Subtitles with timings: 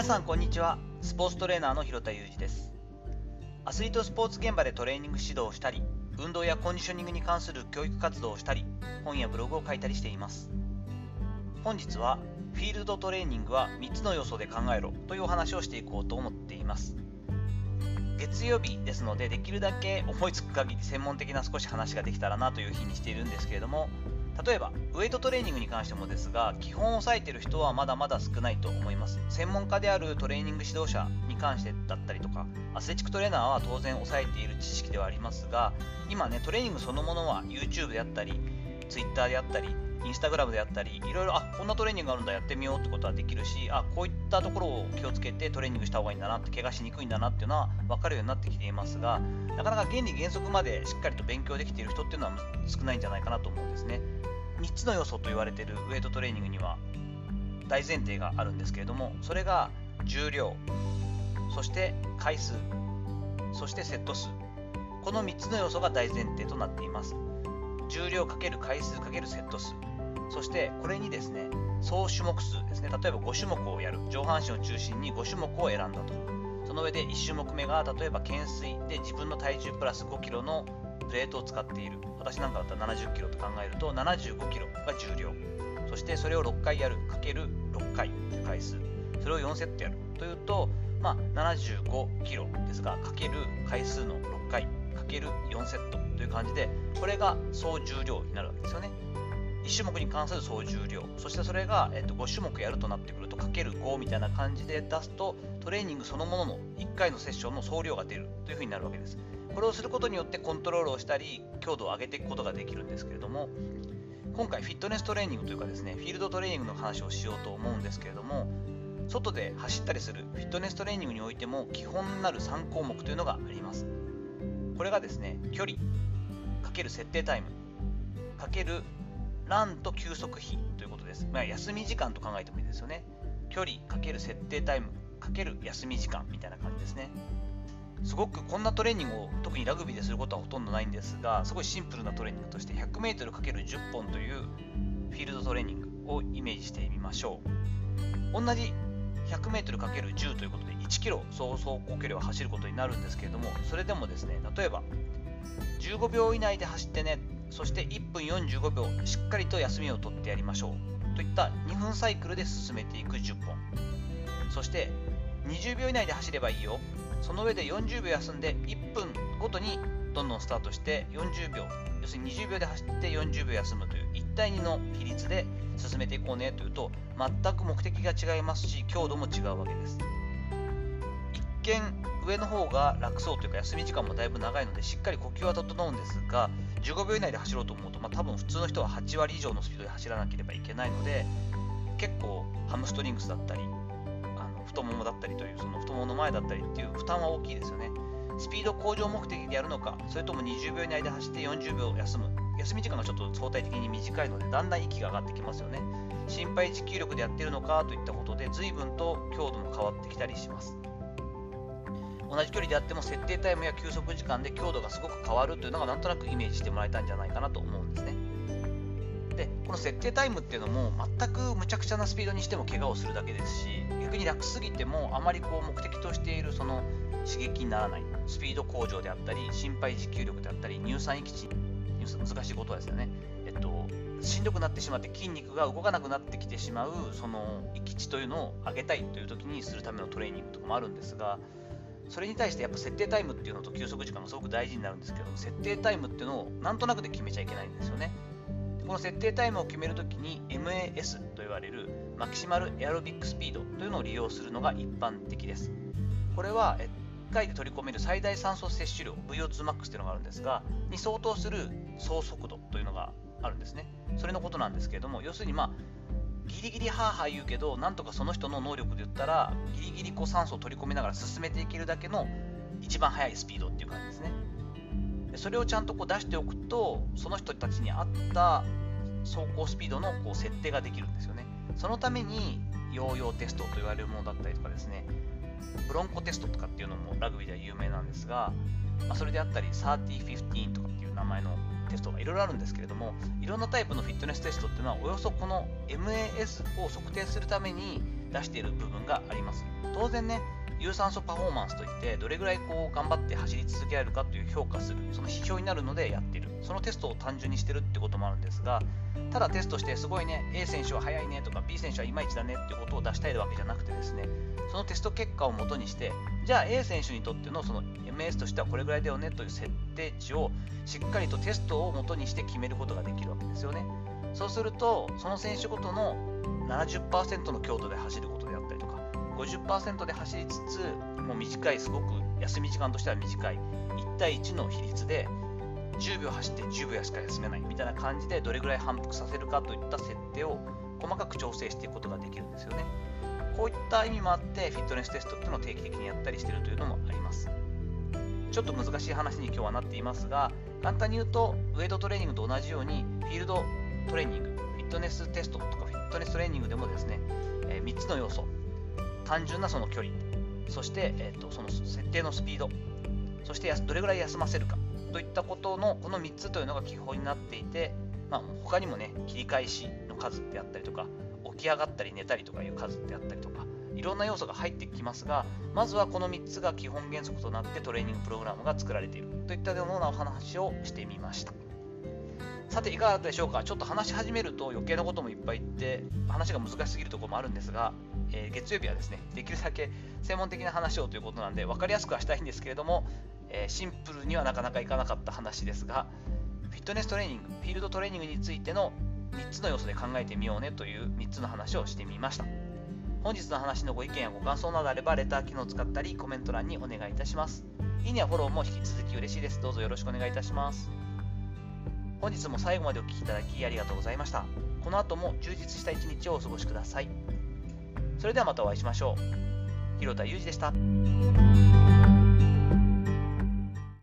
[0.00, 0.78] 皆さんこんにちは。
[1.02, 2.72] スポーツトレーナーの広田裕二です。
[3.66, 5.82] アスリートスポーツ現場でトレーニング指導をしたり
[6.16, 8.64] 運動やコンディショニングに関する教育活動をしたり
[9.04, 10.50] 本やブログを書いたりしています。
[11.62, 12.18] 本日は
[12.54, 16.96] フィールドトレーニングは3つの要素で考えろというお話をしていこうと思っています。
[18.20, 23.88] 月曜日ですのでできるだけ思いつく限り専門的な少し話ができたらなという日にしているんですけれども
[24.44, 29.20] 例えばウエイトトレーニングに関してもですが基本を押さえてる人はまだまだ少ないと思います。
[29.28, 35.72] 専門家であるトレーニング指導者に関してだったりとかアスレチックトレーナーは当然押さえている知識ではありますが
[36.10, 38.38] 今ねトレーニングそのものは YouTube であったり
[38.88, 49.20] Twitter であったりインスタグラムであったり、いろいろ、あこんなトレーニングがあるんだ、やってみようってことはできるし、あこういったところを気をつけてトレーニングした方がいいんだなって、怪我しにくいんだなっていうのは分かるようになってきていますが、
[49.56, 52.32] なかなか原理原則までしっかりと勉強できている人っていうのは
[52.66, 54.00] 少ないんじゃないかなと思うんですね。
[54.60, 56.76] 3つの要素と言われているウェイトトレーニングには
[57.68, 59.70] 大前提があるんですけれどもそれが
[60.04, 60.54] 重量
[61.54, 62.54] そして回数
[63.52, 64.28] そしてセット数。
[65.02, 67.16] この3つの要素が大前提となっています。
[67.88, 69.74] 重量かける回数かけるセット数。
[70.30, 71.50] そしてこれにですね
[71.82, 72.88] 総種目数ですね。
[72.88, 73.98] 例えば5種目をやる。
[74.10, 76.12] 上半身を中心に5種目を選んだと。
[76.66, 80.66] その上で1種目目が例えば懸垂で自分の体重プラス5 k g の
[81.08, 81.98] プレートを使っている。
[82.18, 85.32] 私なんかだったら70キロと考えると75キロが重量。
[85.88, 86.96] そしてそれを6回やる。
[87.08, 88.76] かける6回という回数。
[89.22, 89.96] それを4セットやる。
[90.18, 90.68] というと、
[91.00, 93.32] まあ、75キロですがかける
[93.68, 94.68] 回数の6回。
[94.94, 96.68] かける4セットという感じで
[97.00, 98.90] これが総重量になるわけですよね。
[99.64, 101.04] 1種目に関する総重量。
[101.16, 109.18] そしてそれが、えっと、5種目やるとなってくるとかける5みたいな感じで出すとトレーニングそのものの1回のセッションの総量が出るというふうになるわけです。
[109.54, 113.48] これをすることによってコントロールをしたり強度を上げていくことができるんですけれども
[114.36, 118.48] 今回フィットネストレーニングというかですねフィールドトレーニングの話をしようと思うんですけれども
[119.08, 123.86] 外で走ったりするフィットネストレーニングにおいても基本になる3項目というのがあります。
[124.78, 125.76] これがですね距離
[126.62, 127.48] かける設定タイム
[128.38, 128.82] かける
[129.50, 133.04] ランと休息費ということです、まあ、休み時間と考えてもいいですよね。
[133.48, 137.10] 距離かける設定タイムかける休み時間みたいな感じですね。
[138.04, 144.34] すごくこんなトレーニングを特にラグビーですることはほとんどないんですがすごいシンプルなトレーニングとして 100m×10 本という
[145.10, 147.40] フィールドトレーニングをイメージしてみましょ
[148.32, 148.40] う。
[148.40, 148.72] 同じ
[149.26, 154.84] 100m×10 ということで 1km 総走行距離を走ることになるんですけれどもそれでもですね例えば
[155.80, 157.18] 15秒以内で走ってね
[157.50, 161.16] そして1分45秒しっかりと休みを取ってやりましょう。
[161.16, 163.56] といった2分サイクルで進めていく10本。
[164.50, 164.90] そして
[165.46, 166.78] 20秒以内で走ればいいよ。
[167.22, 169.78] その上で40秒休んで1分ごとに
[170.14, 171.64] どんどんスタートして40秒。
[172.00, 175.44] 要するに20秒で走って40秒休むという1対2の比率で
[175.76, 179.98] 進めていこうねというと全く目的が違いますし強度も違うわけです。
[181.78, 186.50] 見上の方が楽そうというか休み時間もだいぶ長いのでしっかり呼吸は整うんですが
[186.82, 191.24] 15秒以内で走ろうと思うと、まあ、多分普通の人は8割以上のスピードで走らなければいけないので
[191.98, 197.90] 結構ハムストリングスだったりあの太ももだったりというその太ももの前だったりっていう負担は大きいですよね。
[198.38, 202.30] スピード向上目的でやるのかそれとも20秒以内で走って40秒休む。
[202.58, 205.80] 休み時間がちょっと相対的に短いのでだんだん息が上がってきますよね。
[206.26, 210.78] 心肺持久力でやってるのかといったことで随分と強度も変わってきたりします。
[212.30, 218.14] 同じ距離であっても設定タイムや休息時間で強度がすごく変わるというのがなんとなくイメージしてもらえたんじゃないかなと思うんですね。
[219.36, 223.68] でこの設定タイムっていうのも全くむちゃくちゃなスピードにしても怪我をするだけですし
[224.02, 226.82] 逆に楽すぎてもあまりこう目的としているその
[227.26, 228.02] 刺激にならない。
[228.26, 231.48] スピード向上であったり心肺持久力であったり乳酸域値
[232.16, 233.08] 難しいことですよね。
[233.46, 233.88] えっと
[234.22, 241.38] しんどくなってしまって筋肉が動かなくなってきてしまうその域値というのを上げたいという時にするためのトレーニングとかもあるんですが
[242.10, 248.10] それに対してやっぱ設定タイムっていうのと休息時間がすごく大事になるんですけど設定タイムっていうのをなんとなくで決めちゃいけないんですよね
[248.90, 255.70] この設定タイムを決めるときに MAS と言われるマキシマルエアロビックスピードというのを利用するのが一般的です。
[256.34, 256.76] これは
[257.30, 263.12] 1回で取り込める最大酸素摂取量 VO2max というのがあるんですが、に相当する総速度というのが
[263.42, 263.86] あるんですね。
[264.16, 265.70] それのことなんですけれども、要するにまあ、
[266.50, 272.26] ギリギリハーハー言うけど、なんとかその人の能力で言ったら、ギリギリこう酸素を取り込みながら進めていけるだけの
[272.80, 274.32] 一番速いスピードっていう感じですね
[275.32, 275.38] で。
[275.38, 278.64] それをちゃんとこう出しておくと、その人たちに合った
[279.24, 281.44] 走行スピードのこう設定ができるんですよね。
[281.76, 282.60] そのために
[282.92, 285.06] ヨーヨーテストと言われるものだったりとかですね、
[285.88, 288.52] ブロンコテストとかっていうのもラグビーでは有名なんですが、
[289.08, 291.56] まあ、それであったり3015とかっていう名前の
[291.90, 298.00] テストがいろいろあるんですけれども、いろんなタイプのフィットネステストっていうのは、およそこの MAS を測定するために
[298.32, 299.64] 出している部分があります。
[299.94, 300.40] 当然ね
[300.80, 306.50] 有酸素パフォーマンスといってどれぐらいこう頑張って走り続けられるかという評価するその指標になるのでやっている。
[306.62, 308.80] そのテストを単純にしてるってこともあるんですが
[309.30, 314.28] ただテストしてすごいね A 選手は速いねとか B 選手はいまいちだねっていうことを出したいわけじゃなくてですね
[314.70, 316.12] そのテスト結果をもとにして
[316.44, 320.50] じゃあ A 選手にとってのその MS としてはこれぐらいだよねという設定値を
[320.86, 323.84] しっかりとテストをもとにして決めることができるわけですよね。
[324.34, 326.16] そうするとその選手ごとの
[326.68, 328.39] 70%の強度で走ること
[329.40, 330.80] 50%で走りつつ
[331.22, 332.04] もう短いすごく
[332.40, 333.58] 休み時間としては短い。
[333.96, 335.26] 1対1の比率で
[335.98, 340.58] 10秒走って10秒しか休めないみたいな感じでどれぐらい反復させるかといった設定を
[341.00, 342.84] 細かく調整していくことができるんですよね。
[343.56, 347.50] こういった意味もあってフィットネステストっていうのを定期的にやったりしてるというのもあります。
[348.50, 350.50] ちょっと難しい話に今日はなっていますが
[350.82, 353.62] 簡単に言うとウェイトトレーニングと同じようにフィールド
[354.08, 357.20] トレーニングフィットネステストとかフィットネストレーニングでもですね、
[357.68, 358.44] 3つの要素
[359.30, 360.12] 単純なその距離。
[360.68, 362.68] そして、えーと、その設定のスピード。
[363.44, 364.76] そしてどれぐらい休ませるか。
[365.12, 367.94] といったことのこの3つというのが基本になっていて、
[368.28, 371.06] まあ、他にもね切り返しの数であったりとか
[371.52, 379.28] 起き上がったり寝たりとかいう数であったりとかいろんな要素が入ってきますがまずはこの3つが基本原則となってトレーニングプログラムが作られている。
[379.46, 381.52] といったようなお話をしてみました。
[382.70, 383.64] さていかがだったでしょうか。
[383.64, 387.92] ちょっと話し始めると余計なこともいっぱい言って話が難しすぎるところもあるんですが、
[388.32, 389.90] えー、月曜日はですねできるだけ
[390.22, 393.08] 専門的な話をということなんで分かりやすくはしたいんですけれども、
[393.48, 396.06] えー、シンプルにはなかなかいかなかった話ですが
[396.70, 398.92] フィットネストレーニングフィールドトレーニングについての
[399.32, 402.44] 3つの要素で考えてみようねという3つの話をしてみました。
[403.22, 407.66] 本日の話のご意見やご感想などあればレター機能を使ったりコメント欄にお願いいたします。
[408.04, 409.60] いいねやフォローも引き続き嬉しいです。
[409.60, 410.99] どうぞよろしくお願いいたします。
[412.20, 414.44] 本日も最後までお聴きいただきありがとうございました。
[414.84, 417.08] この後も充実した一日をお過ごしください。
[418.18, 420.00] それではまたお会いしましょう。
[420.00, 420.72] 広田裕二でした。